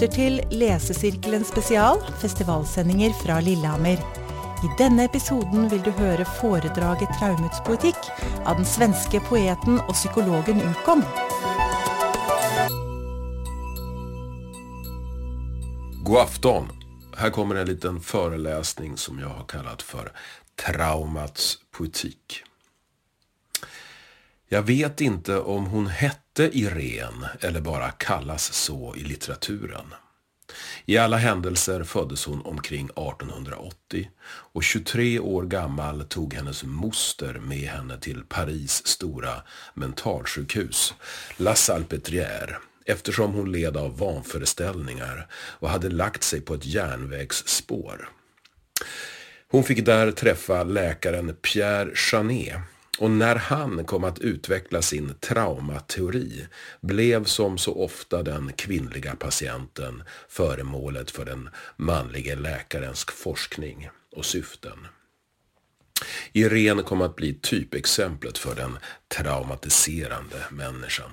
[0.00, 3.92] lytter till Läsecirkeln special, festivalsändningar från Lillehammer.
[3.92, 7.94] I denna episoden vill du höra föredraget Traumets poetik
[8.44, 11.02] av den svenska poeten och psykologen Ukon.
[16.04, 16.68] God afton!
[17.16, 20.12] Här kommer en liten föreläsning som jag har kallat för
[20.66, 22.42] Traumats poetik.
[24.50, 29.94] Jag vet inte om hon hette Irene eller bara kallas så i litteraturen.
[30.84, 37.68] I alla händelser föddes hon omkring 1880 och 23 år gammal tog hennes moster med
[37.68, 39.42] henne till Paris stora
[39.74, 40.94] mentalsjukhus,
[41.36, 48.08] La Salpêtrière, eftersom hon led av vanföreställningar och hade lagt sig på ett järnvägsspår.
[49.50, 52.60] Hon fick där träffa läkaren Pierre Janet
[52.98, 56.46] och när han kom att utveckla sin traumateori
[56.80, 64.86] blev som så ofta den kvinnliga patienten föremålet för den manlige läkarens forskning och syften.
[66.32, 71.10] Irene kom att bli typexemplet för den traumatiserande människan.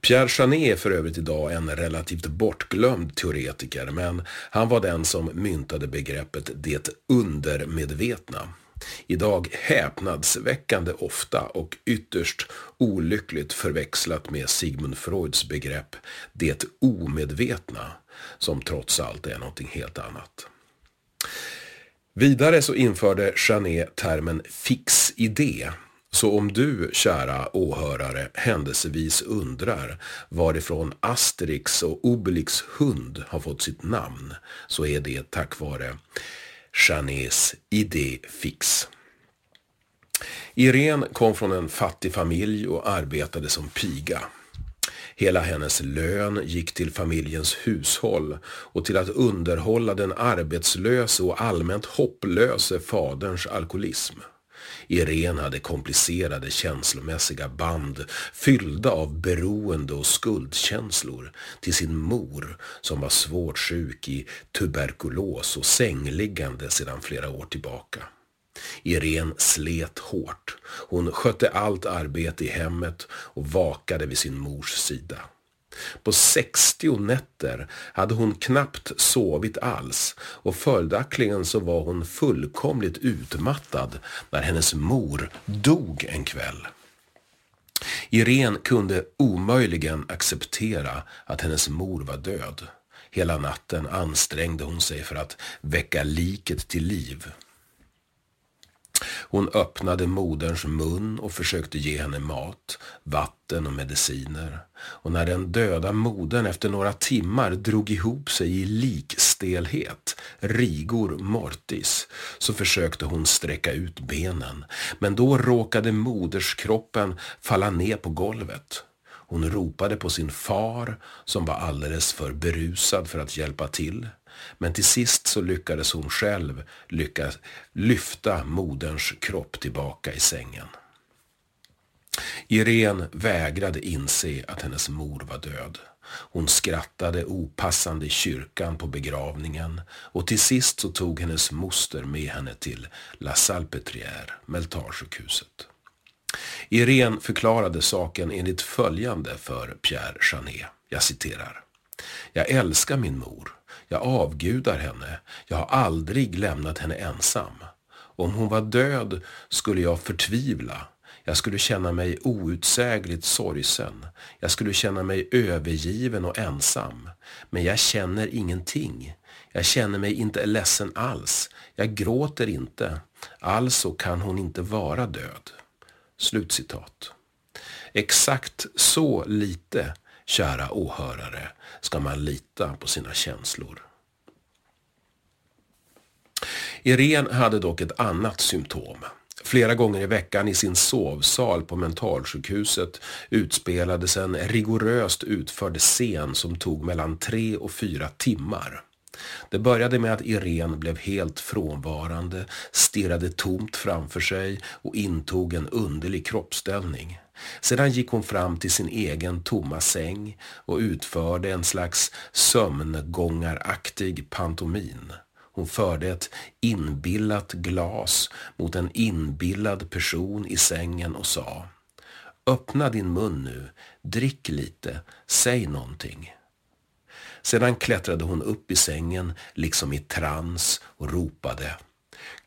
[0.00, 5.30] Pierre Janet är för övrigt idag en relativt bortglömd teoretiker men han var den som
[5.34, 8.48] myntade begreppet det undermedvetna
[9.06, 12.46] Idag häpnadsväckande ofta och ytterst
[12.78, 15.96] olyckligt förväxlat med Sigmund Freuds begrepp
[16.32, 17.92] det omedvetna,
[18.38, 20.46] som trots allt är någonting helt annat.
[22.14, 25.70] Vidare så införde Janet termen fix idé.
[26.10, 33.82] Så om du, kära åhörare, händelsevis undrar varifrån Asterix och Obelix hund har fått sitt
[33.82, 34.34] namn
[34.66, 35.98] så är det tack vare
[36.88, 38.88] Janets idé fix.
[40.54, 44.20] Irene kom från en fattig familj och arbetade som piga.
[45.16, 51.86] Hela hennes lön gick till familjens hushåll och till att underhålla den arbetslöse och allmänt
[51.86, 54.18] hopplöse faderns alkoholism.
[54.92, 63.08] Irene hade komplicerade känslomässiga band fyllda av beroende och skuldkänslor till sin mor som var
[63.08, 64.26] svårt sjuk i
[64.58, 68.00] tuberkulos och sängliggande sedan flera år tillbaka.
[68.82, 70.56] Irene slet hårt.
[70.88, 75.18] Hon skötte allt arbete i hemmet och vakade vid sin mors sida.
[76.02, 83.98] På 60 nätter hade hon knappt sovit alls och följaktligen så var hon fullkomligt utmattad
[84.30, 86.66] när hennes mor dog en kväll.
[88.10, 92.66] Irene kunde omöjligen acceptera att hennes mor var död.
[93.10, 97.32] Hela natten ansträngde hon sig för att väcka liket till liv.
[99.04, 104.58] Hon öppnade moderns mun och försökte ge henne mat, vatten och mediciner.
[104.78, 112.08] Och när den döda modern efter några timmar drog ihop sig i likstelhet, rigor mortis,
[112.38, 114.64] så försökte hon sträcka ut benen.
[114.98, 118.84] Men då råkade moderskroppen falla ner på golvet.
[119.32, 124.08] Hon ropade på sin far som var alldeles för berusad för att hjälpa till.
[124.58, 127.38] Men till sist så lyckades hon själv lyckas
[127.72, 130.66] lyfta moderns kropp tillbaka i sängen.
[132.48, 135.78] Irene vägrade inse att hennes mor var död.
[136.04, 142.30] Hon skrattade opassande i kyrkan på begravningen och till sist så tog hennes moster med
[142.30, 142.88] henne till
[143.18, 145.66] La Salpetrière, Meltarsjukhuset.
[146.68, 150.66] Irene förklarade saken enligt följande för Pierre Janet.
[150.88, 151.64] Jag citerar.
[152.32, 153.52] Jag älskar min mor.
[153.92, 155.20] Jag avgudar henne.
[155.46, 157.52] Jag har aldrig lämnat henne ensam.
[157.94, 160.86] Om hon var död skulle jag förtvivla.
[161.24, 164.06] Jag skulle känna mig outsägligt sorgsen.
[164.40, 167.10] Jag skulle känna mig övergiven och ensam.
[167.50, 169.14] Men jag känner ingenting.
[169.52, 171.50] Jag känner mig inte ledsen alls.
[171.74, 173.00] Jag gråter inte.
[173.40, 175.50] Alltså kan hon inte vara död.
[176.18, 177.12] Slutcitat.
[177.92, 179.94] Exakt så lite,
[180.26, 181.48] kära åhörare,
[181.80, 183.82] ska man lita på sina känslor.
[186.82, 188.96] Irene hade dock ett annat symptom.
[189.44, 196.56] Flera gånger i veckan i sin sovsal på mentalsjukhuset utspelades en rigoröst utförd scen som
[196.56, 198.84] tog mellan tre och fyra timmar.
[199.50, 205.68] Det började med att Irene blev helt frånvarande, stirrade tomt framför sig och intog en
[205.68, 207.18] underlig kroppsställning.
[207.60, 215.12] Sedan gick hon fram till sin egen tomma säng och utförde en slags sömngångaraktig pantomin.
[215.54, 216.30] Hon förde ett
[216.60, 221.68] inbillat glas mot en inbillad person i sängen och sa
[222.46, 223.68] Öppna din mun nu,
[224.02, 226.34] drick lite, säg någonting.
[227.42, 231.76] Sedan klättrade hon upp i sängen, liksom i trans, och ropade.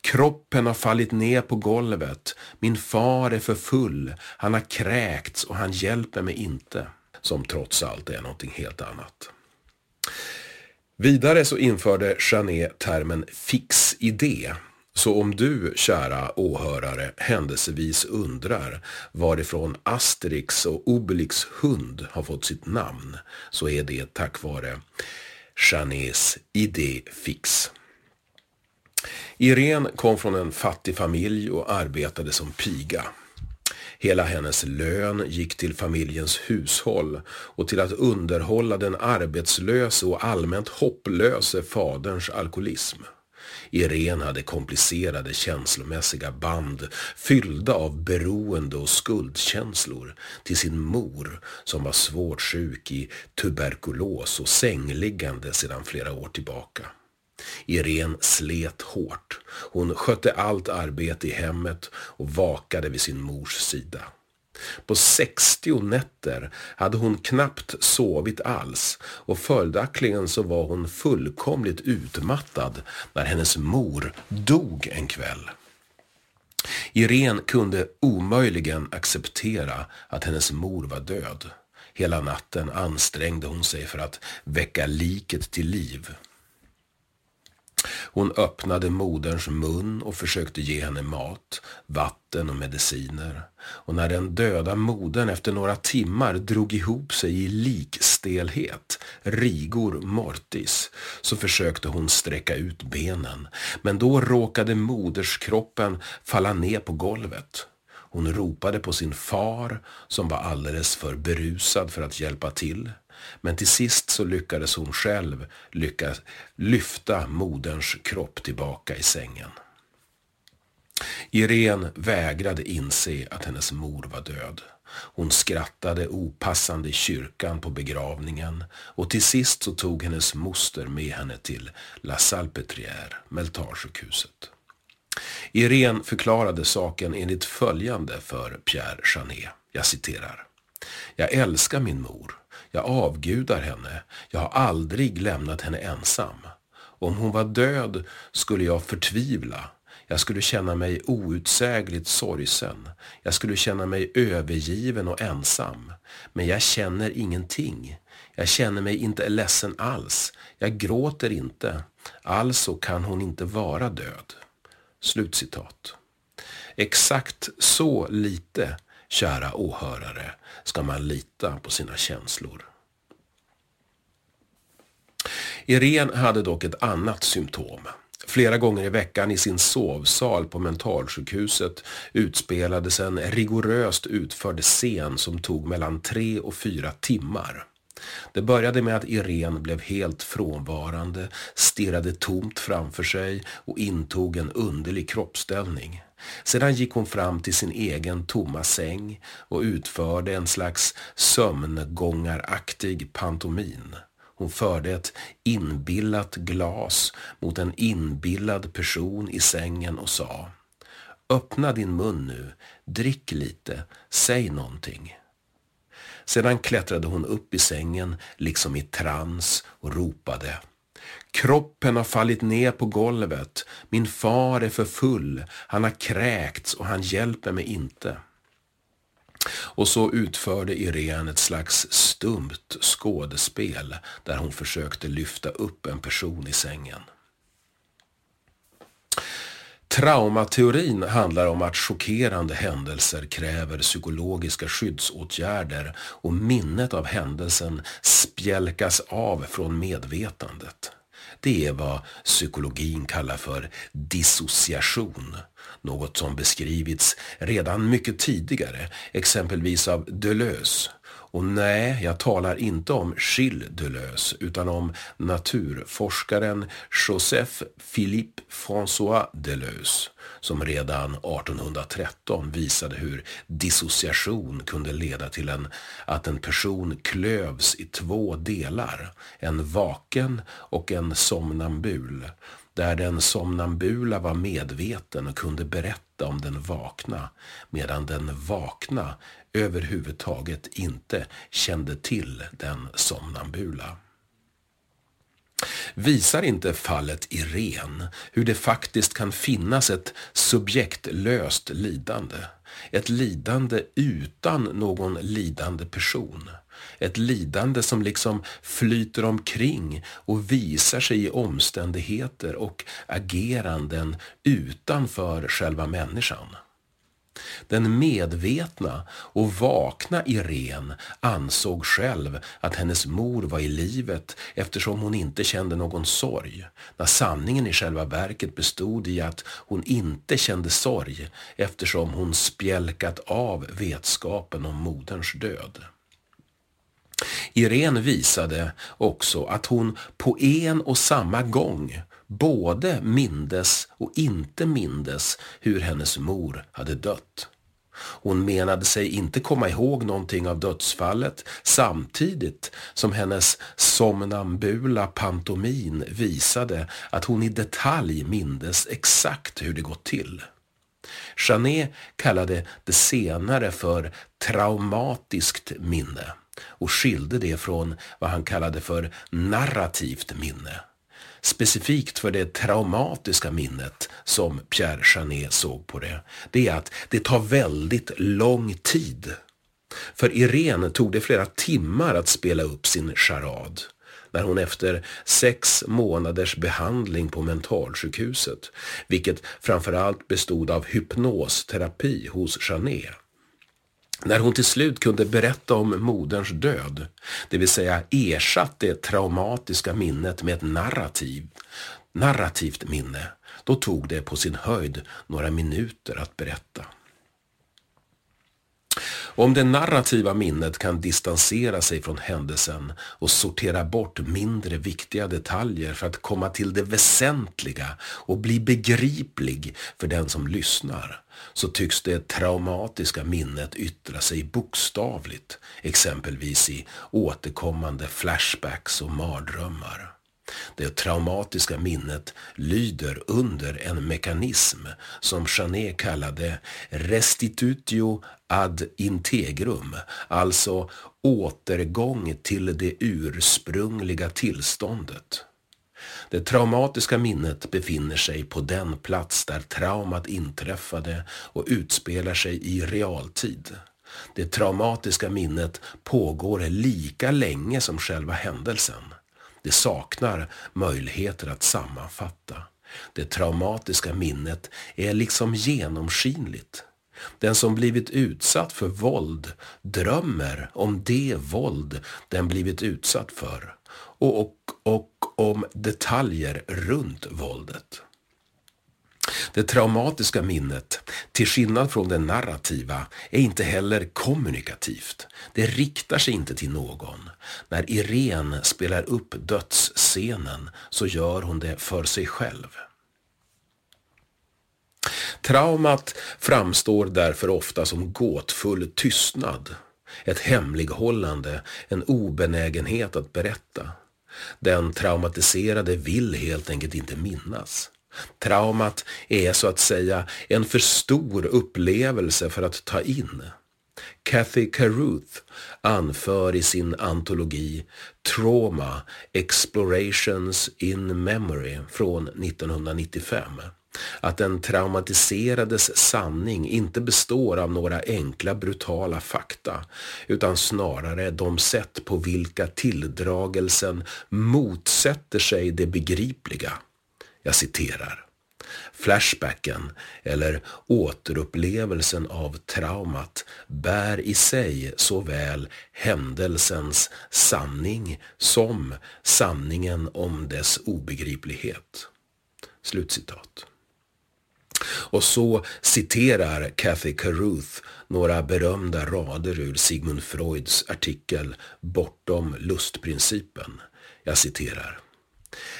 [0.05, 2.35] Kroppen har fallit ner på golvet.
[2.59, 4.13] Min far är för full.
[4.19, 6.87] Han har kräkts och han hjälper mig inte.
[7.21, 9.29] Som trots allt är någonting helt annat.
[10.97, 14.53] Vidare så införde Janet termen fix idé.
[14.93, 18.81] Så om du, kära åhörare, händelsevis undrar
[19.11, 23.17] varifrån Asterix och Obelix hund har fått sitt namn
[23.49, 24.81] så är det tack vare
[25.71, 27.71] Janets idé fix.
[29.37, 33.03] Irene kom från en fattig familj och arbetade som piga.
[33.99, 40.69] Hela hennes lön gick till familjens hushåll och till att underhålla den arbetslöse och allmänt
[40.69, 43.01] hopplöse faderns alkoholism.
[43.69, 51.91] Irene hade komplicerade känslomässiga band fyllda av beroende och skuldkänslor till sin mor som var
[51.91, 53.09] svårt sjuk i
[53.41, 56.83] tuberkulos och sängliggande sedan flera år tillbaka.
[57.65, 59.39] Irene slet hårt.
[59.71, 64.01] Hon skötte allt arbete i hemmet och vakade vid sin mors sida.
[64.85, 72.81] På 60 nätter hade hon knappt sovit alls och följaktligen så var hon fullkomligt utmattad
[73.13, 75.49] när hennes mor dog en kväll.
[76.93, 81.49] Irene kunde omöjligen acceptera att hennes mor var död.
[81.93, 86.15] Hela natten ansträngde hon sig för att väcka liket till liv.
[87.87, 93.41] Hon öppnade moderns mun och försökte ge henne mat, vatten och mediciner.
[93.61, 100.91] Och när den döda modern efter några timmar drog ihop sig i likstelhet, rigor mortis,
[101.21, 103.47] så försökte hon sträcka ut benen.
[103.81, 107.67] Men då råkade moderskroppen falla ner på golvet.
[108.15, 112.91] Hon ropade på sin far som var alldeles för berusad för att hjälpa till.
[113.41, 116.21] Men till sist så lyckades hon själv lyckas
[116.55, 119.49] lyfta moderns kropp tillbaka i sängen.
[121.31, 124.61] Irene vägrade inse att hennes mor var död.
[124.87, 131.11] Hon skrattade opassande i kyrkan på begravningen och till sist så tog hennes moster med
[131.13, 134.49] henne till La Salpetrière, Meltarsjukhuset.
[135.51, 139.49] Irene förklarade saken enligt följande för Pierre Janet.
[139.71, 140.47] Jag citerar.
[141.15, 142.35] Jag älskar min mor.
[142.75, 144.03] Jag avgudar henne.
[144.29, 146.35] Jag har aldrig lämnat henne ensam.
[146.77, 149.69] Om hon var död skulle jag förtvivla.
[150.07, 152.89] Jag skulle känna mig outsägligt sorgsen.
[153.23, 155.93] Jag skulle känna mig övergiven och ensam.
[156.33, 157.97] Men jag känner ingenting.
[158.35, 160.33] Jag känner mig inte ledsen alls.
[160.57, 161.83] Jag gråter inte.
[162.23, 164.33] Alltså kan hon inte vara död.
[165.01, 165.95] Slutcitat.
[166.75, 168.77] Exakt så lite,
[169.15, 170.31] kära åhörare,
[170.63, 172.65] ska man lita på sina känslor.
[175.65, 177.79] Irene hade dock ett annat symptom.
[178.27, 181.83] Flera gånger i veckan i sin sovsal på mentalsjukhuset
[182.13, 187.67] utspelades en rigoröst utförd scen som tog mellan tre och fyra timmar.
[188.33, 194.51] Det började med att Irene blev helt frånvarande, stirrade tomt framför sig och intog en
[194.51, 196.01] underlig kroppsställning.
[196.43, 203.95] Sedan gick hon fram till sin egen tomma säng och utförde en slags sömngångaraktig pantomin.
[204.37, 205.13] Hon förde ett
[205.43, 210.51] inbillat glas mot en inbillad person i sängen och sa
[211.29, 212.51] Öppna din mun nu,
[212.85, 215.17] drick lite, säg någonting.
[216.25, 220.59] Sedan klättrade hon upp i sängen, liksom i trans, och ropade.
[221.35, 223.65] Kroppen har fallit ner på golvet.
[223.89, 225.43] Min far är för full.
[225.49, 228.17] Han har kräkts och han hjälper mig inte.
[229.49, 236.47] Och så utförde Irene ett slags stumt skådespel där hon försökte lyfta upp en person
[236.47, 237.01] i sängen.
[239.87, 249.45] Traumateorin handlar om att chockerande händelser kräver psykologiska skyddsåtgärder och minnet av händelsen spjälkas av
[249.49, 250.94] från medvetandet.
[251.45, 255.37] Det är vad psykologin kallar för dissociation.
[255.81, 260.89] Något som beskrivits redan mycket tidigare, exempelvis av Deleuze
[261.35, 266.65] och nej, jag talar inte om Gilles Deleuze utan om naturforskaren
[267.07, 267.63] Joseph
[267.95, 270.09] Philippe François Deleuze
[270.41, 275.67] som redan 1813 visade hur dissociation kunde leda till en,
[276.05, 282.25] att en person klövs i två delar, en vaken och en somnambul
[282.75, 287.29] där den somnambula var medveten och kunde berätta om den vakna,
[287.69, 289.15] medan den vakna
[289.53, 293.97] överhuvudtaget inte kände till den somnambula.
[295.93, 302.37] Visar inte fallet Irene hur det faktiskt kan finnas ett subjektlöst lidande?
[302.91, 306.49] Ett lidande utan någon lidande person.
[306.99, 315.87] Ett lidande som liksom flyter omkring och visar sig i omständigheter och ageranden utanför själva
[315.87, 316.47] människan.
[317.67, 325.13] Den medvetna och vakna Irene ansåg själv att hennes mor var i livet eftersom hon
[325.13, 326.67] inte kände någon sorg,
[326.97, 333.19] när sanningen i själva verket bestod i att hon inte kände sorg eftersom hon spjälkat
[333.19, 335.83] av vetskapen om moderns död.
[337.53, 345.37] Irene visade också att hon på en och samma gång både mindes och inte mindes
[345.59, 347.49] hur hennes mor hade dött.
[347.97, 356.87] Hon menade sig inte komma ihåg någonting av dödsfallet samtidigt som hennes somnambula pantomin visade
[357.09, 360.41] att hon i detalj mindes exakt hur det gått till.
[361.49, 364.11] Janet kallade det senare för
[364.47, 366.33] traumatiskt minne
[366.63, 370.81] och skilde det från vad han kallade för narrativt minne.
[371.41, 376.19] Specifikt för det traumatiska minnet som Pierre Janet såg på det,
[376.51, 379.33] det är att det tar väldigt lång tid.
[380.15, 383.81] För Irene tog det flera timmar att spela upp sin charad
[384.31, 388.71] när hon efter sex månaders behandling på mentalsjukhuset,
[389.07, 393.09] vilket framförallt bestod av hypnosterapi hos Janet,
[394.23, 397.07] när hon till slut kunde berätta om moderns död,
[397.49, 401.47] det vill säga ersatt det traumatiska minnet med ett narrativ,
[402.13, 403.27] narrativt minne,
[403.63, 406.85] då tog det på sin höjd några minuter att berätta.
[409.35, 415.93] Om det narrativa minnet kan distansera sig från händelsen och sortera bort mindre viktiga detaljer
[415.93, 421.21] för att komma till det väsentliga och bli begriplig för den som lyssnar,
[421.53, 430.14] så tycks det traumatiska minnet yttra sig bokstavligt, exempelvis i återkommande flashbacks och mardrömmar.
[430.75, 434.79] Det traumatiska minnet lyder under en mekanism
[435.19, 436.59] som Janet kallade
[436.89, 439.95] restitutio ad integrum,
[440.27, 440.89] alltså
[441.21, 445.45] återgång till det ursprungliga tillståndet.
[446.29, 452.81] Det traumatiska minnet befinner sig på den plats där traumat inträffade och utspelar sig i
[452.81, 453.75] realtid.
[454.35, 459.14] Det traumatiska minnet pågår lika länge som själva händelsen.
[459.65, 462.55] Det saknar möjligheter att sammanfatta.
[463.13, 466.83] Det traumatiska minnet är liksom genomskinligt.
[467.39, 473.75] Den som blivit utsatt för våld drömmer om det våld den blivit utsatt för
[474.17, 478.01] och, och, och om detaljer runt våldet.
[479.53, 485.27] Det traumatiska minnet, till skillnad från det narrativa, är inte heller kommunikativt.
[485.53, 487.29] Det riktar sig inte till någon.
[487.69, 492.67] När Irene spelar upp dödsscenen så gör hon det för sig själv.
[495.41, 499.75] Traumat framstår därför ofta som gåtfull tystnad,
[500.23, 503.91] ett hemlighållande, en obenägenhet att berätta.
[504.59, 507.89] Den traumatiserade vill helt enkelt inte minnas.
[508.39, 513.43] Traumat är så att säga en för stor upplevelse för att ta in.
[514.23, 515.41] Kathy Caruth
[515.81, 517.85] anför i sin antologi
[518.35, 519.01] Trauma
[519.33, 523.43] Explorations in Memory från 1995
[524.21, 529.85] att den traumatiserades sanning inte består av några enkla brutala fakta
[530.27, 536.73] utan snarare de sätt på vilka tilldragelsen motsätter sig det begripliga.
[537.45, 538.25] Jag citerar.
[538.93, 539.91] Flashbacken,
[540.23, 552.07] eller återupplevelsen av traumat, bär i sig såväl händelsens sanning som sanningen om dess obegriplighet.
[552.83, 553.65] Slutcitat.
[554.87, 563.81] Och så citerar Kathy Caruth några berömda rader ur Sigmund Freuds artikel Bortom lustprincipen.
[564.23, 565.04] Jag citerar.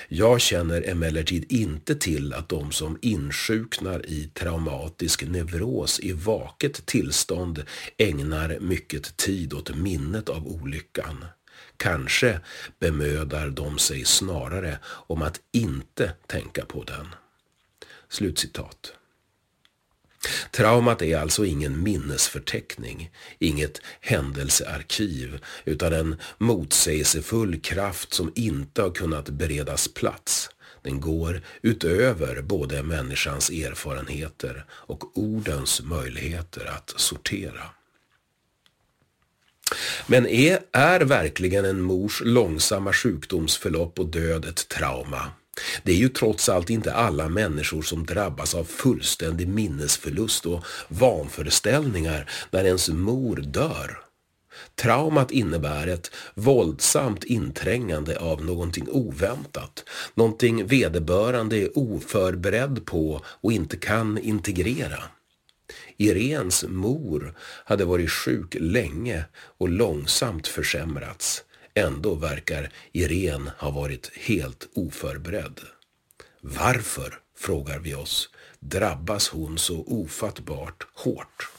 [0.08, 7.64] Jag känner emellertid inte till att de som insjuknar i traumatisk neuros i vaket tillstånd
[7.98, 11.26] ägnar mycket tid åt minnet av olyckan.
[11.78, 12.40] Kanske
[12.80, 17.08] bemödar de sig snarare om att inte tänka på den.
[18.10, 18.94] Slutcitat.
[20.52, 29.30] Traumat är alltså ingen minnesförteckning, inget händelsearkiv, utan en motsägelsefull kraft som inte har kunnat
[29.30, 30.50] beredas plats.
[30.82, 37.62] Den går utöver både människans erfarenheter och ordens möjligheter att sortera.
[40.08, 45.32] Men är, är verkligen en mors långsamma sjukdomsförlopp och död ett trauma?
[45.84, 52.30] Det är ju trots allt inte alla människor som drabbas av fullständig minnesförlust och vanföreställningar
[52.52, 54.06] när ens mor dör.
[54.76, 59.84] Traumat innebär ett våldsamt inträngande av någonting oväntat,
[60.14, 65.04] någonting vederbörande är oförberedd på och inte kan integrera.
[65.98, 67.36] Irens mor
[67.66, 69.26] hade varit sjuk länge
[69.58, 71.44] och långsamt försämrats.
[71.76, 75.60] Ändå verkar Irene ha varit helt oförberedd.
[76.42, 78.30] Varför, frågar vi oss,
[78.60, 81.50] drabbas hon så ofattbart hårt?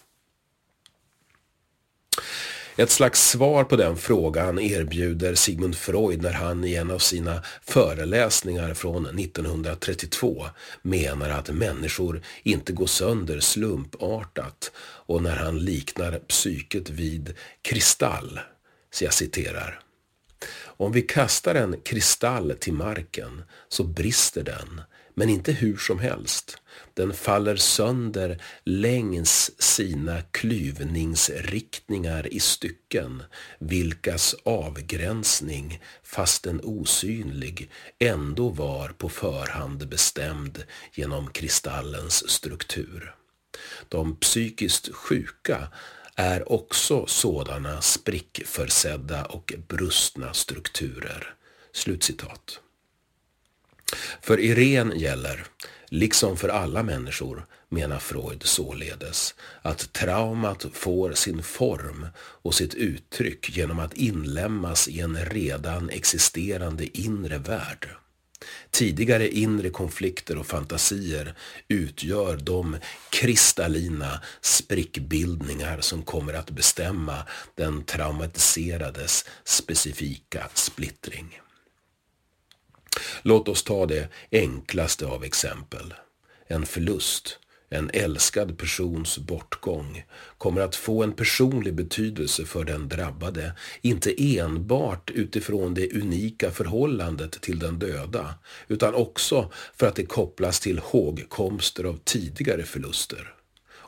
[2.78, 7.42] Ett slags svar på den frågan erbjuder Sigmund Freud när han i en av sina
[7.64, 10.46] föreläsningar från 1932
[10.82, 18.40] menar att människor inte går sönder slumpartat och när han liknar psyket vid kristall.
[18.90, 19.85] Så jag citerar.
[20.76, 24.80] Om vi kastar en kristall till marken så brister den,
[25.14, 26.58] men inte hur som helst.
[26.94, 33.22] Den faller sönder längs sina klyvningsriktningar i stycken,
[33.58, 40.64] vilkas avgränsning, fastän osynlig, ändå var på förhand bestämd
[40.94, 43.14] genom kristallens struktur.
[43.88, 45.68] De psykiskt sjuka
[46.16, 51.34] är också sådana sprickförsedda och brustna strukturer.
[51.72, 52.60] Slutcitat.
[54.22, 55.46] För Irene gäller,
[55.88, 63.56] liksom för alla människor, menar Freud således, att traumat får sin form och sitt uttryck
[63.56, 67.88] genom att inlemmas i en redan existerande inre värld.
[68.76, 71.34] Tidigare inre konflikter och fantasier
[71.68, 72.76] utgör de
[73.10, 81.40] kristallina sprickbildningar som kommer att bestämma den traumatiserades specifika splittring.
[83.22, 85.94] Låt oss ta det enklaste av exempel.
[86.46, 87.38] En förlust
[87.70, 90.04] en älskad persons bortgång
[90.38, 97.40] kommer att få en personlig betydelse för den drabbade, inte enbart utifrån det unika förhållandet
[97.40, 98.34] till den döda,
[98.68, 103.32] utan också för att det kopplas till hågkomster av tidigare förluster.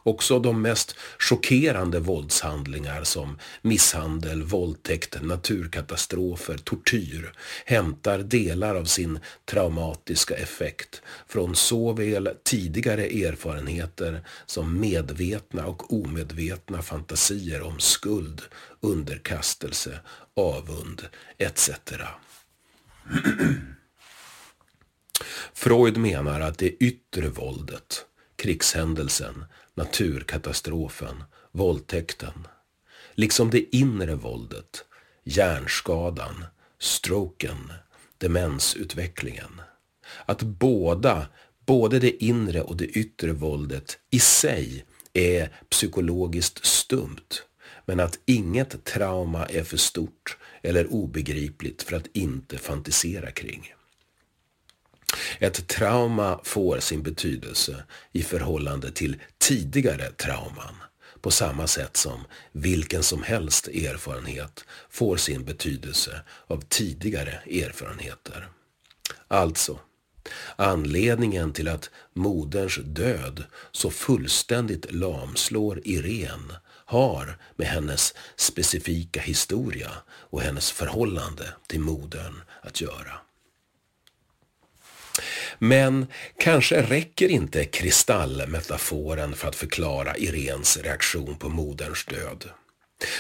[0.08, 7.32] Också de mest chockerande våldshandlingar som misshandel, våldtäkt, naturkatastrofer, tortyr
[7.64, 17.62] hämtar delar av sin traumatiska effekt från såväl tidigare erfarenheter som medvetna och omedvetna fantasier
[17.62, 18.42] om skuld,
[18.80, 20.00] underkastelse,
[20.36, 21.02] avund
[21.38, 21.70] etc.
[25.52, 28.04] Freud menar att det yttre våldet,
[28.36, 29.44] krigshändelsen,
[29.78, 32.46] naturkatastrofen, våldtäkten,
[33.14, 34.84] liksom det inre våldet,
[35.24, 36.44] hjärnskadan,
[36.78, 37.72] stroken,
[38.18, 39.60] demensutvecklingen.
[40.26, 41.26] Att båda,
[41.66, 47.42] både det inre och det yttre våldet i sig är psykologiskt stumt,
[47.86, 53.74] men att inget trauma är för stort eller obegripligt för att inte fantisera kring.
[55.38, 60.74] Ett trauma får sin betydelse i förhållande till tidigare trauman
[61.20, 68.48] på samma sätt som vilken som helst erfarenhet får sin betydelse av tidigare erfarenheter.
[69.28, 69.78] Alltså,
[70.56, 80.40] anledningen till att moderns död så fullständigt lamslår Irene har med hennes specifika historia och
[80.40, 83.27] hennes förhållande till modern att göra.
[85.58, 86.06] Men
[86.38, 92.44] kanske räcker inte kristallmetaforen för att förklara Irens reaktion på moderns död.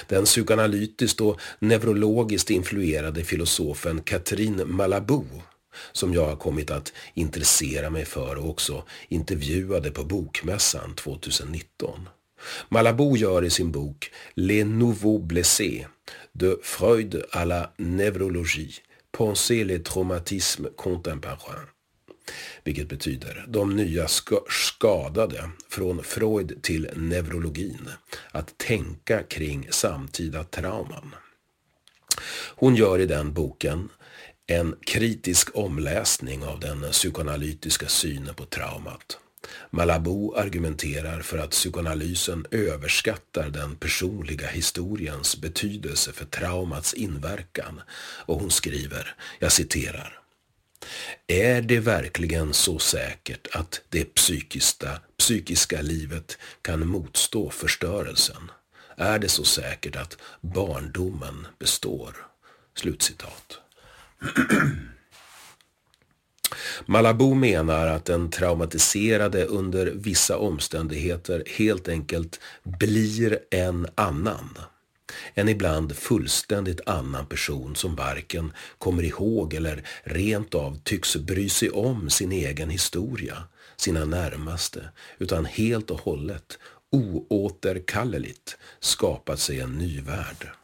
[0.06, 5.24] Den psykoanalytiskt och neurologiskt influerade filosofen Catherine Malabou
[5.92, 12.08] som jag har kommit att intressera mig för och också intervjuade på Bokmässan 2019.
[12.68, 15.86] Malabou gör i sin bok Les Nouveaux Blessés
[16.32, 18.74] de Freud à la Neurologie,
[19.12, 21.68] Penser les traumatismes contemporains
[22.64, 24.08] vilket betyder de nya
[24.48, 27.90] skadade från Freud till neurologin,
[28.30, 31.14] att tänka kring samtida trauman.
[32.54, 33.88] Hon gör i den boken
[34.46, 39.18] en kritisk omläsning av den psykoanalytiska synen på traumat.
[39.70, 47.80] Malabou argumenterar för att psykoanalysen överskattar den personliga historiens betydelse för traumats inverkan
[48.26, 50.20] och hon skriver, jag citerar,
[51.26, 58.50] är det verkligen så säkert att det psykiska, psykiska livet kan motstå förstörelsen?
[58.96, 62.16] Är det så säkert att barndomen består?
[62.76, 63.58] Slutcitat.
[66.86, 74.58] Malabou menar att den traumatiserade under vissa omständigheter helt enkelt blir en annan.
[75.34, 81.70] En ibland fullständigt annan person som varken kommer ihåg eller rent av tycks bry sig
[81.70, 83.42] om sin egen historia,
[83.76, 86.58] sina närmaste, utan helt och hållet,
[86.90, 90.57] oåterkalleligt skapat sig en ny värld.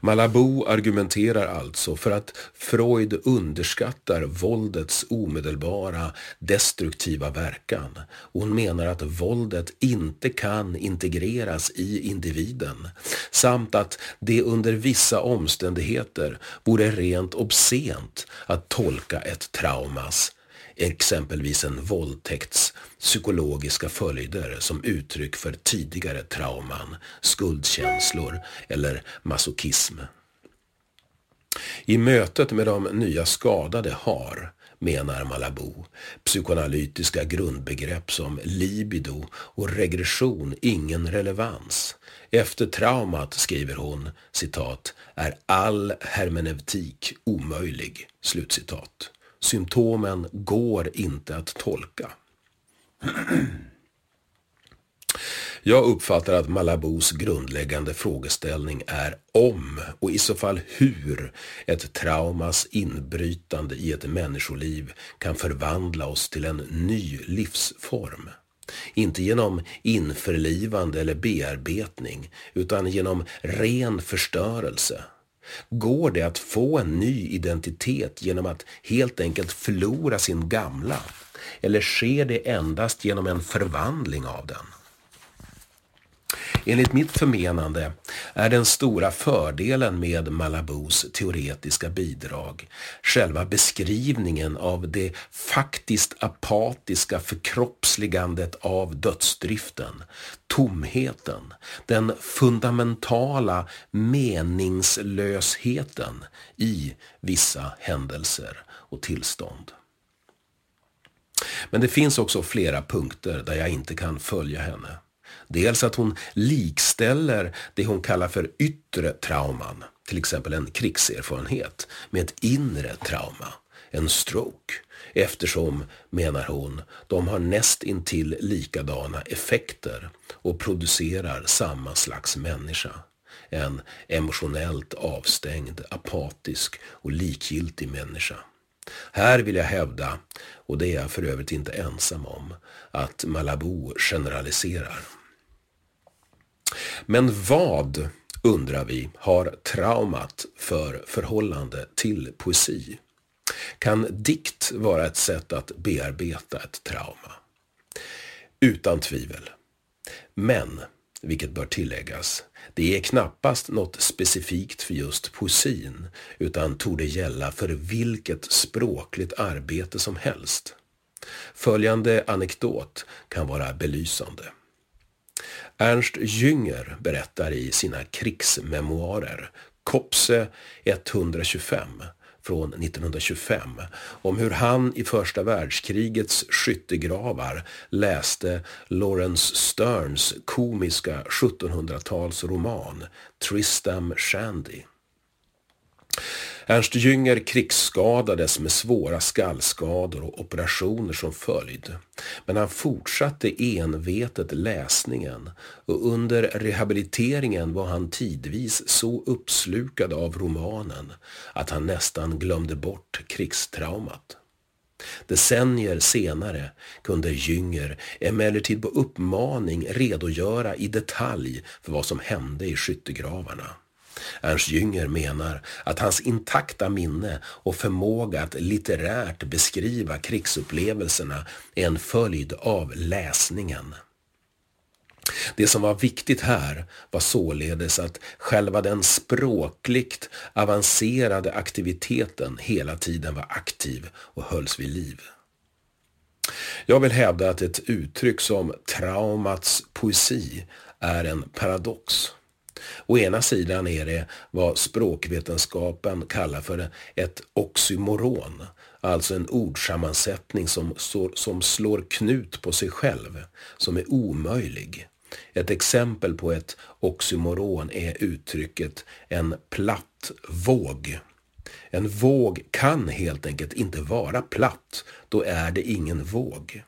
[0.00, 7.98] Malabou argumenterar alltså för att Freud underskattar våldets omedelbara destruktiva verkan.
[8.32, 12.88] Hon menar att våldet inte kan integreras i individen
[13.30, 20.33] samt att det under vissa omständigheter vore rent obscent att tolka ett traumas
[20.76, 29.98] exempelvis en våldtäkts psykologiska följder som uttryck för tidigare trauman, skuldkänslor eller masochism.
[31.84, 35.84] I mötet med de nya skadade har, menar Malabou,
[36.24, 41.96] psykoanalytiska grundbegrepp som libido och regression ingen relevans.
[42.30, 49.10] Efter traumat, skriver hon, citat, är all hermeneutik omöjlig, slutcitat.
[49.44, 52.10] Symptomen går inte att tolka.
[55.62, 61.32] Jag uppfattar att Malabous grundläggande frågeställning är om och i så fall hur
[61.66, 68.30] ett traumas inbrytande i ett människoliv kan förvandla oss till en ny livsform.
[68.94, 75.04] Inte genom införlivande eller bearbetning utan genom ren förstörelse
[75.70, 81.00] Går det att få en ny identitet genom att helt enkelt förlora sin gamla?
[81.60, 84.83] Eller sker det endast genom en förvandling av den?
[86.64, 87.92] Enligt mitt förmenande
[88.34, 92.68] är den stora fördelen med Malabous teoretiska bidrag
[93.02, 100.04] själva beskrivningen av det faktiskt apatiska förkroppsligandet av dödsdriften,
[100.46, 101.54] tomheten,
[101.86, 106.24] den fundamentala meningslösheten
[106.56, 109.72] i vissa händelser och tillstånd.
[111.70, 114.98] Men det finns också flera punkter där jag inte kan följa henne.
[115.54, 122.22] Dels att hon likställer det hon kallar för yttre trauman, till exempel en krigserfarenhet, med
[122.22, 123.54] ett inre trauma,
[123.90, 124.74] en stroke.
[125.14, 132.90] Eftersom, menar hon, de har näst intill likadana effekter och producerar samma slags människa.
[133.48, 138.36] En emotionellt avstängd, apatisk och likgiltig människa.
[139.12, 140.18] Här vill jag hävda,
[140.66, 142.54] och det är jag för övrigt inte ensam om,
[142.90, 144.98] att Malabou generaliserar.
[147.06, 148.08] Men vad,
[148.42, 152.98] undrar vi, har traumat för förhållande till poesi?
[153.78, 157.32] Kan dikt vara ett sätt att bearbeta ett trauma?
[158.60, 159.50] Utan tvivel.
[160.34, 160.80] Men,
[161.22, 166.06] vilket bör tilläggas, det är knappast något specifikt för just poesin
[166.38, 170.74] utan torde gälla för vilket språkligt arbete som helst.
[171.54, 174.44] Följande anekdot kan vara belysande.
[175.78, 179.50] Ernst Jünger berättar i sina krigsmemoarer
[179.84, 180.46] Kopse
[180.84, 181.88] 125
[182.42, 183.68] från 1925
[184.22, 193.06] om hur han i första världskrigets skyttegravar läste Lawrence Sterns komiska 1700-talsroman
[193.48, 194.82] Tristam Shandy.
[196.66, 201.92] Ernst Jünger krigsskadades med svåra skallskador och operationer som följd.
[202.46, 205.50] Men han fortsatte envetet läsningen
[205.86, 211.12] och under rehabiliteringen var han tidvis så uppslukad av romanen
[211.52, 214.36] att han nästan glömde bort krigstraumat.
[215.26, 216.70] Decennier senare
[217.02, 223.70] kunde Jünger emellertid på uppmaning redogöra i detalj för vad som hände i skyttegravarna.
[224.40, 231.98] Ernst Jünger menar att hans intakta minne och förmåga att litterärt beskriva krigsupplevelserna är en
[231.98, 233.94] följd av läsningen.
[235.56, 243.34] Det som var viktigt här var således att själva den språkligt avancerade aktiviteten hela tiden
[243.34, 245.20] var aktiv och hölls vid liv.
[246.86, 250.66] Jag vill hävda att ett uttryck som traumats poesi
[251.00, 252.32] är en paradox.
[253.06, 258.62] Å ena sidan är det vad språkvetenskapen kallar för ett oxymoron,
[259.00, 260.94] alltså en ordsammansättning som,
[261.34, 263.44] som slår knut på sig själv,
[263.76, 265.08] som är omöjlig.
[265.52, 271.18] Ett exempel på ett oxymoron är uttrycket en platt våg.
[271.90, 276.82] En våg kan helt enkelt inte vara platt, då är det ingen våg.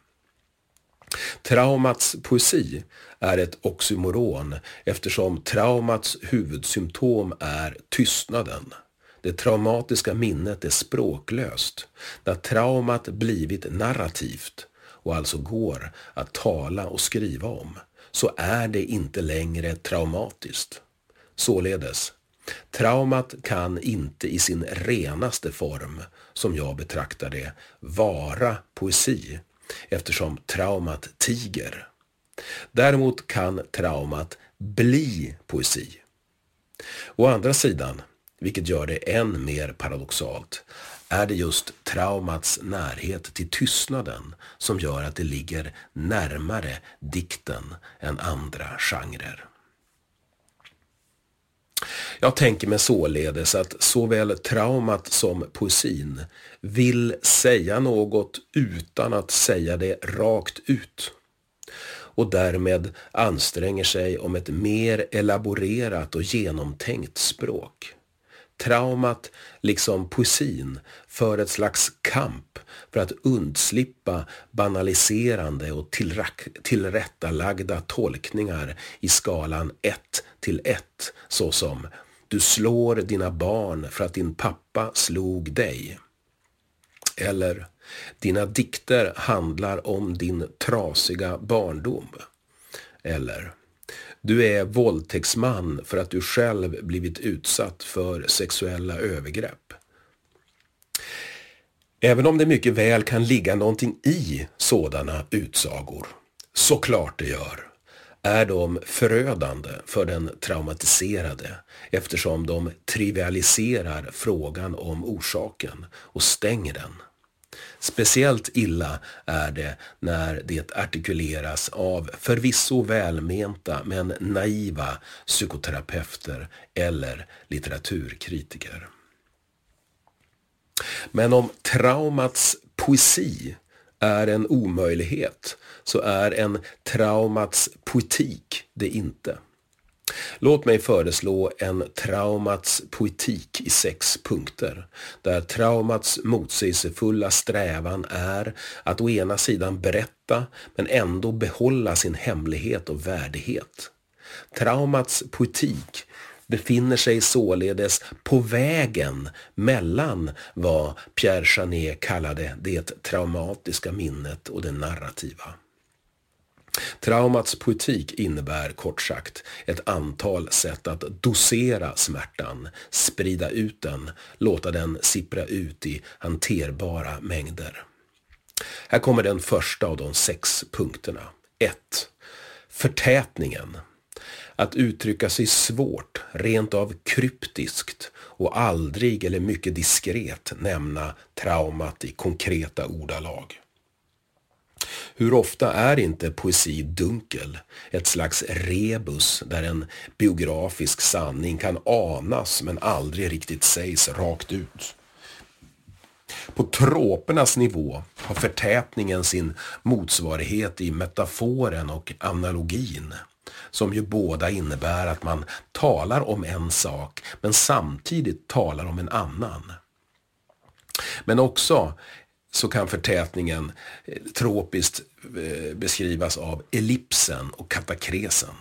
[1.43, 2.83] Traumats poesi
[3.21, 8.75] är ett oxymoron eftersom traumats huvudsymptom är tystnaden.
[9.21, 11.89] Det traumatiska minnet är språklöst.
[12.25, 17.79] När traumat blivit narrativt och alltså går att tala och skriva om
[18.11, 20.83] så är det inte längre traumatiskt.
[21.35, 22.13] Således,
[22.71, 26.03] traumat kan inte i sin renaste form,
[26.33, 29.41] som jag betraktar det, vara poesi
[29.89, 31.89] eftersom traumat tiger.
[32.73, 36.01] Däremot kan traumat bli poesi.
[37.17, 38.03] Å andra sidan,
[38.41, 40.65] vilket gör det än mer paradoxalt,
[41.09, 48.19] är det just traumats närhet till tystnaden som gör att det ligger närmare dikten än
[48.19, 49.45] andra genrer.
[52.21, 56.25] Jag tänker mig således att såväl traumat som poesin
[56.61, 61.13] vill säga något utan att säga det rakt ut
[62.17, 67.95] och därmed anstränger sig om ett mer elaborerat och genomtänkt språk.
[68.65, 72.59] Traumat, liksom poesin, för ett slags kamp
[72.93, 75.97] för att undslippa banaliserande och
[76.63, 80.01] tillrättalagda tolkningar i skalan 1
[80.41, 80.85] till 1,
[81.29, 81.87] såsom
[82.29, 85.99] du slår dina barn för att din pappa slog dig.
[87.17, 87.67] Eller
[88.19, 92.09] dina dikter handlar om din trasiga barndom.
[93.03, 93.53] Eller
[94.21, 99.73] du är våldtäktsman för att du själv blivit utsatt för sexuella övergrepp.
[102.01, 106.07] Även om det mycket väl kan ligga någonting i sådana utsagor,
[106.55, 107.67] såklart det gör,
[108.23, 111.55] är de förödande för den traumatiserade
[111.91, 116.93] eftersom de trivialiserar frågan om orsaken och stänger den.
[117.79, 128.89] Speciellt illa är det när det artikuleras av förvisso välmenta men naiva psykoterapeuter eller litteraturkritiker.
[131.11, 133.57] Men om traumats poesi
[134.01, 139.39] är en omöjlighet så är en traumats poetik det inte.
[140.39, 144.87] Låt mig föreslå en traumats poetik i sex punkter,
[145.23, 152.89] där traumats motsägelsefulla strävan är att å ena sidan berätta men ändå behålla sin hemlighet
[152.89, 153.91] och värdighet.
[154.59, 156.05] Traumats poetik
[156.47, 164.73] befinner sig således på vägen mellan vad Pierre Janet kallade det traumatiska minnet och det
[164.73, 165.55] narrativa.
[167.01, 174.71] Traumats poetik innebär kort sagt ett antal sätt att dosera smärtan, sprida ut den, låta
[174.71, 177.85] den sippra ut i hanterbara mängder.
[178.89, 181.29] Här kommer den första av de sex punkterna.
[181.59, 181.77] 1.
[182.69, 183.77] Förtätningen.
[184.57, 192.13] Att uttrycka sig svårt, rent av kryptiskt och aldrig eller mycket diskret nämna traumat i
[192.13, 193.61] konkreta ordalag.
[195.19, 197.59] Hur ofta är inte poesi dunkel,
[197.91, 199.87] ett slags rebus där en
[200.19, 204.97] biografisk sanning kan anas men aldrig riktigt sägs rakt ut?
[206.55, 213.15] På tropernas nivå har förtätningen sin motsvarighet i metaforen och analogin
[213.71, 219.09] som ju båda innebär att man talar om en sak men samtidigt talar om en
[219.09, 219.73] annan.
[221.25, 221.95] Men också
[222.57, 223.73] så kan förtätningen
[224.05, 228.55] eh, tropiskt eh, beskrivas av ellipsen och katakresen.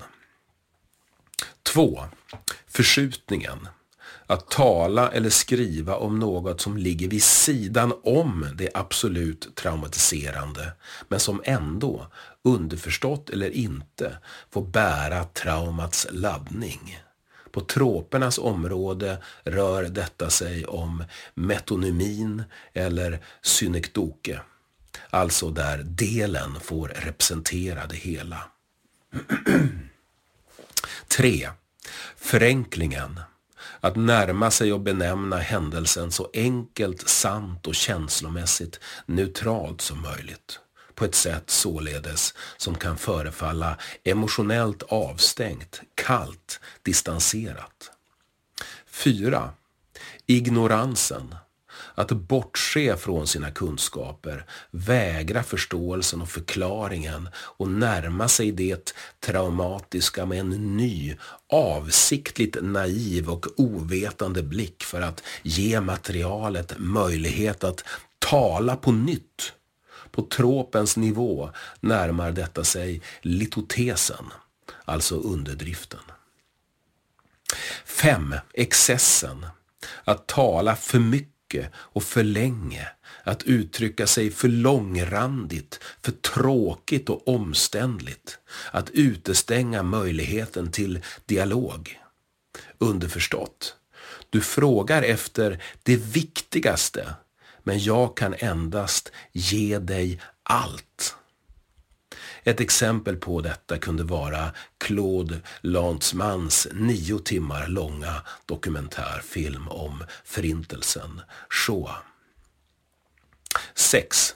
[1.63, 2.03] 2.
[2.67, 3.67] Förskjutningen.
[4.27, 10.71] Att tala eller skriva om något som ligger vid sidan om det absolut traumatiserande
[11.07, 12.07] men som ändå,
[12.43, 14.17] underförstått eller inte,
[14.51, 17.04] får bära traumats laddning.
[17.55, 24.41] På tropernas område rör detta sig om metonymin eller synekdoke.
[25.09, 28.37] Alltså där delen får representera det hela.
[31.07, 31.49] 3.
[32.15, 33.19] Förenklingen.
[33.79, 40.59] Att närma sig och benämna händelsen så enkelt, sant och känslomässigt neutralt som möjligt
[40.95, 47.91] på ett sätt således som kan förefalla emotionellt avstängt, kallt, distanserat.
[48.87, 49.49] 4.
[50.25, 51.35] Ignoransen.
[51.95, 60.39] Att bortse från sina kunskaper, vägra förståelsen och förklaringen och närma sig det traumatiska med
[60.39, 61.15] en ny,
[61.49, 67.83] avsiktligt naiv och ovetande blick för att ge materialet möjlighet att
[68.19, 69.53] tala på nytt.
[70.15, 71.49] På tropens nivå
[71.79, 74.25] närmar detta sig litotesen,
[74.85, 75.99] alltså underdriften.
[77.85, 78.35] 5.
[78.53, 79.45] Excessen.
[80.03, 82.87] Att tala för mycket och för länge.
[83.23, 88.39] Att uttrycka sig för långrandigt, för tråkigt och omständligt.
[88.71, 91.99] Att utestänga möjligheten till dialog.
[92.77, 93.75] Underförstått.
[94.29, 97.15] Du frågar efter det viktigaste,
[97.65, 101.15] men jag kan endast ge dig allt.
[102.43, 111.97] Ett exempel på detta kunde vara Claude Lantzmans nio timmar långa dokumentärfilm om Förintelsen, Shoah.
[113.73, 114.35] 6.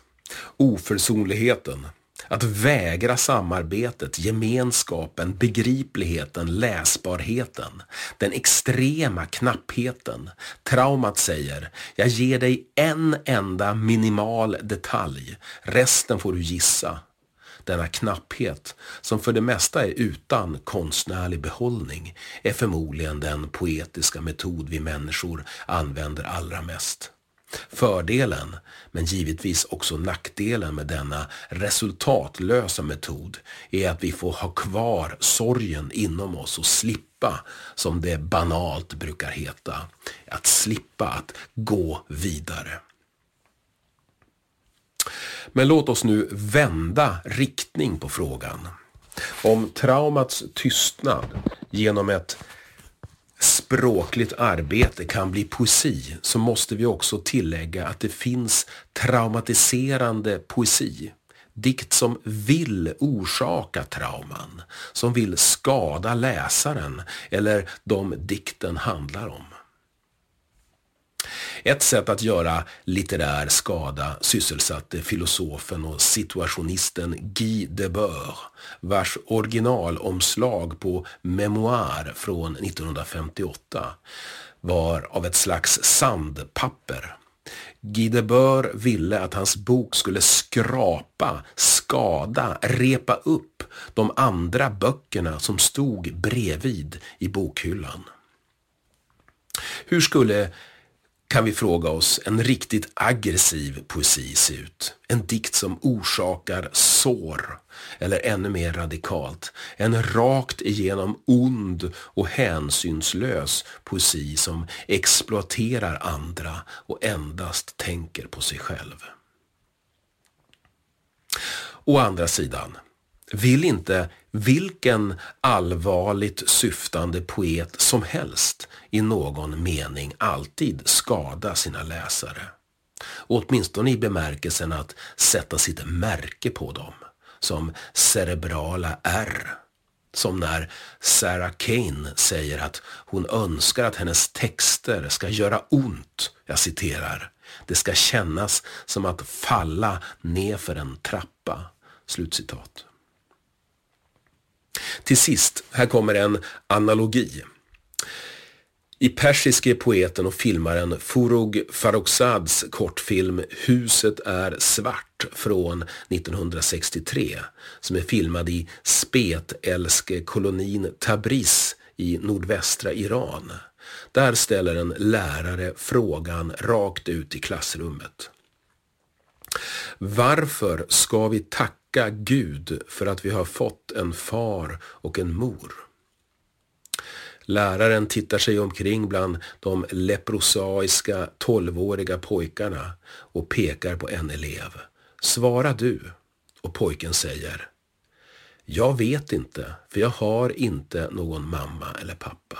[0.58, 1.88] Oförsonligheten.
[2.28, 7.82] Att vägra samarbetet, gemenskapen, begripligheten, läsbarheten,
[8.18, 10.30] den extrema knappheten.
[10.64, 17.00] Traumat säger, jag ger dig en enda minimal detalj, resten får du gissa
[17.64, 24.70] denna knapphet, som för det mesta är utan konstnärlig behållning, är förmodligen den poetiska metod
[24.70, 27.12] vi människor använder allra mest.
[27.70, 28.56] Fördelen,
[28.92, 33.38] men givetvis också nackdelen med denna resultatlösa metod
[33.70, 39.32] är att vi får ha kvar sorgen inom oss och slippa, som det banalt brukar
[39.32, 39.76] heta,
[40.28, 42.80] att slippa att gå vidare.
[45.52, 48.68] Men låt oss nu vända riktning på frågan.
[49.44, 51.26] Om traumats tystnad
[51.70, 52.38] genom ett
[53.40, 61.14] språkligt arbete kan bli poesi så måste vi också tillägga att det finns traumatiserande poesi.
[61.54, 64.62] Dikt som vill orsaka trauman,
[64.94, 69.44] som vill skada läsaren eller de dikten handlar om.
[71.64, 78.34] Ett sätt att göra litterär skada sysselsatte filosofen och situationisten Guy Debord,
[78.82, 83.88] vars originalomslag på Memoir från 1958
[84.62, 87.16] var av ett slags sandpapper.
[87.82, 95.58] Guy Debord ville att hans bok skulle skrapa, skada, repa upp de andra böckerna som
[95.60, 98.04] stod bredvid i bokhyllan.
[99.86, 100.50] Hur skulle
[101.30, 104.96] kan vi fråga oss en riktigt aggressiv poesi se ut.
[105.08, 107.60] En dikt som orsakar sår.
[108.00, 117.04] Eller ännu mer radikalt, en rakt igenom ond och hänsynslös poesi som exploaterar andra och
[117.04, 119.04] endast tänker på sig själv.
[121.86, 122.78] Å andra sidan,
[123.32, 132.42] vill inte vilken allvarligt syftande poet som helst i någon mening alltid skada sina läsare.
[133.28, 136.94] åtminstone i bemärkelsen att sätta sitt märke på dem,
[137.40, 139.48] som cerebrala R.
[140.14, 146.60] Som när Sarah Kane säger att hon önskar att hennes texter ska göra ont, jag
[146.60, 147.32] citerar,
[147.66, 151.66] det ska kännas som att falla nedför en trappa.
[152.08, 152.86] Slutcitat.
[155.04, 156.38] Till sist, här kommer en
[156.68, 157.44] analogi.
[159.02, 167.40] I persiske poeten och filmaren Furug Farrokhzads kortfilm Huset är svart från 1963
[167.80, 173.52] som är filmad i spetälskekolonin Tabriz i nordvästra Iran.
[174.12, 178.30] Där ställer en lärare frågan rakt ut i klassrummet.
[179.98, 185.34] Varför ska vi tacka Tacka Gud för att vi har fått en far och en
[185.34, 185.74] mor?
[187.42, 194.70] Läraren tittar sig omkring bland de leprosaiska tolvåriga pojkarna och pekar på en elev.
[195.22, 196.12] Svara du.
[196.62, 197.70] Och pojken säger
[198.66, 202.58] Jag vet inte, för jag har inte någon mamma eller pappa.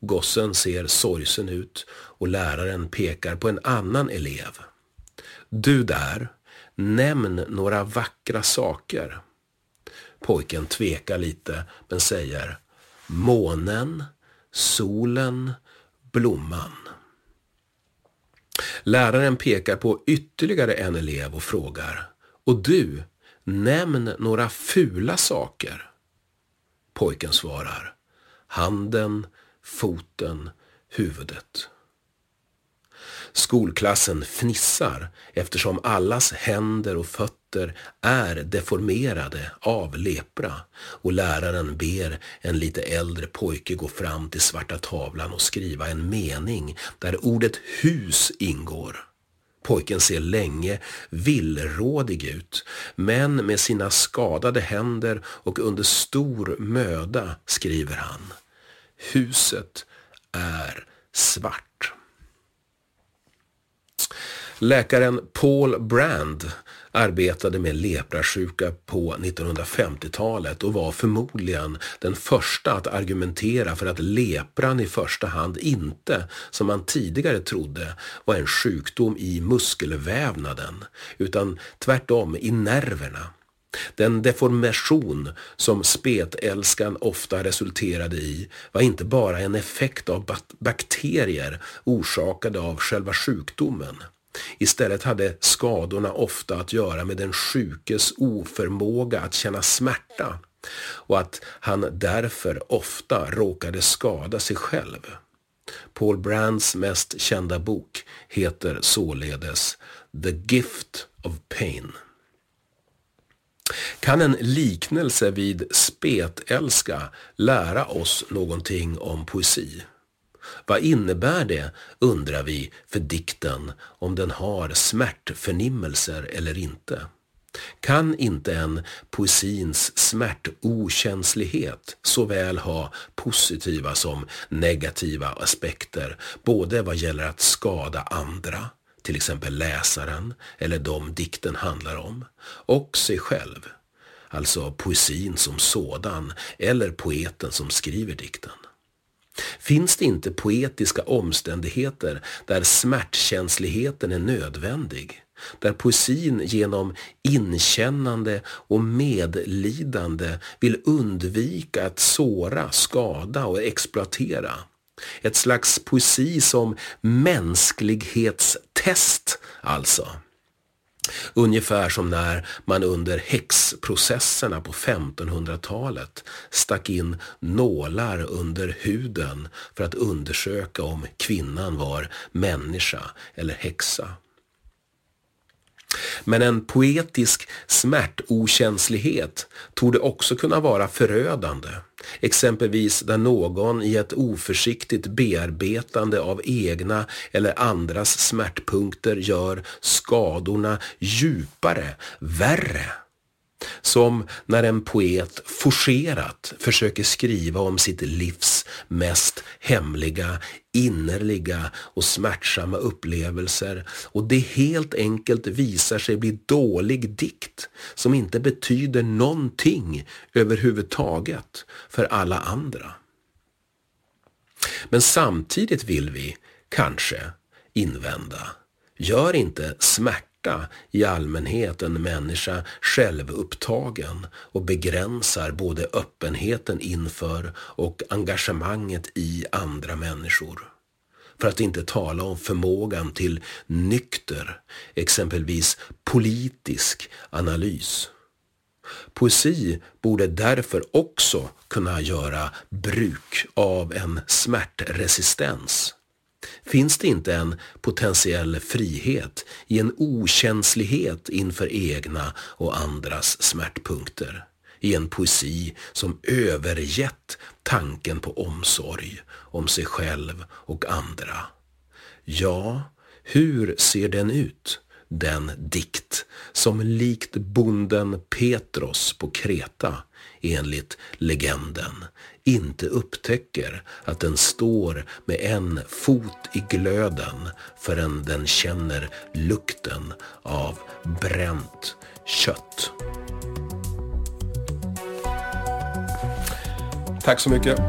[0.00, 4.58] Gossen ser sorgsen ut och läraren pekar på en annan elev.
[5.48, 6.28] Du där,
[6.80, 9.20] nämn några vackra saker.
[10.20, 12.58] Pojken tvekar lite men säger
[13.06, 14.04] månen,
[14.50, 15.52] solen,
[16.12, 16.72] blomman.
[18.82, 22.10] Läraren pekar på ytterligare en elev och frågar
[22.44, 23.02] Och du,
[23.44, 25.90] nämn några fula saker.
[26.94, 27.94] Pojken svarar.
[28.46, 29.26] Handen,
[29.62, 30.50] foten,
[30.88, 31.70] huvudet.
[33.32, 42.58] Skolklassen fnissar eftersom allas händer och fötter är deformerade av lepra och läraren ber en
[42.58, 48.32] lite äldre pojke gå fram till svarta tavlan och skriva en mening där ordet hus
[48.38, 49.10] ingår.
[49.62, 50.78] Pojken ser länge
[51.10, 52.64] villrådig ut,
[52.96, 58.32] men med sina skadade händer och under stor möda skriver han.
[59.12, 59.86] Huset
[60.32, 61.69] är svart.
[64.62, 66.52] Läkaren Paul Brand
[66.90, 74.80] arbetade med leprasjuka på 1950-talet och var förmodligen den första att argumentera för att lepran
[74.80, 80.84] i första hand inte, som man tidigare trodde, var en sjukdom i muskelvävnaden,
[81.18, 83.26] utan tvärtom i nerverna.
[83.94, 92.60] Den deformation som spetälskan ofta resulterade i var inte bara en effekt av bakterier orsakade
[92.60, 93.96] av själva sjukdomen.
[94.58, 100.38] Istället hade skadorna ofta att göra med den sjukes oförmåga att känna smärta
[100.82, 105.16] och att han därför ofta råkade skada sig själv.
[105.94, 109.78] Paul Brands mest kända bok heter således
[110.22, 111.92] The Gift of Pain.
[114.00, 117.02] Kan en liknelse vid spetälska
[117.36, 119.82] lära oss någonting om poesi?
[120.66, 127.06] Vad innebär det, undrar vi, för dikten om den har smärtförnimmelser eller inte?
[127.80, 137.40] Kan inte en poesins smärtokänslighet såväl ha positiva som negativa aspekter, både vad gäller att
[137.40, 138.70] skada andra,
[139.02, 142.24] till exempel läsaren eller de dikten handlar om,
[142.66, 143.68] och sig själv,
[144.28, 148.59] alltså poesin som sådan eller poeten som skriver dikten?
[149.58, 155.22] Finns det inte poetiska omständigheter där smärtkänsligheten är nödvändig?
[155.58, 164.52] Där poesin genom inkännande och medlidande vill undvika att såra, skada och exploatera?
[165.22, 170.08] Ett slags poesi som mänsklighetstest alltså.
[171.34, 179.94] Ungefär som när man under häxprocesserna på 1500-talet stack in nålar under huden för att
[179.94, 183.02] undersöka om kvinnan var människa
[183.34, 184.08] eller häxa.
[186.24, 191.68] Men en poetisk smärtokänslighet tog det också kunna vara förödande.
[192.20, 201.96] Exempelvis där någon i ett oförsiktigt bearbetande av egna eller andras smärtpunkter gör skadorna djupare,
[202.18, 202.86] värre
[203.82, 210.38] som när en poet forcerat försöker skriva om sitt livs mest hemliga,
[210.72, 218.40] innerliga och smärtsamma upplevelser och det helt enkelt visar sig bli dålig dikt som inte
[218.40, 222.92] betyder någonting överhuvudtaget för alla andra.
[224.88, 226.36] Men samtidigt vill vi,
[226.68, 227.22] kanske,
[227.72, 228.50] invända,
[228.98, 238.02] gör inte smärta smärta i allmänhet en människa självupptagen och begränsar både öppenheten inför och
[238.10, 240.60] engagemanget i andra människor.
[241.40, 244.60] För att inte tala om förmågan till nykter,
[244.94, 248.10] exempelvis politisk analys.
[249.14, 255.94] Poesi borde därför också kunna göra bruk av en smärtresistens
[256.64, 264.44] Finns det inte en potentiell frihet i en okänslighet inför egna och andras smärtpunkter?
[264.80, 271.36] I en poesi som övergett tanken på omsorg om sig själv och andra.
[272.24, 272.82] Ja,
[273.22, 274.80] hur ser den ut?
[275.08, 280.02] Den dikt som likt bonden Petros på Kreta
[280.40, 282.04] enligt legenden
[282.44, 290.12] inte upptäcker att den står med en fot i glöden förrän den känner lukten
[290.42, 290.78] av
[291.20, 292.92] bränt kött.
[297.22, 297.80] Tack så mycket.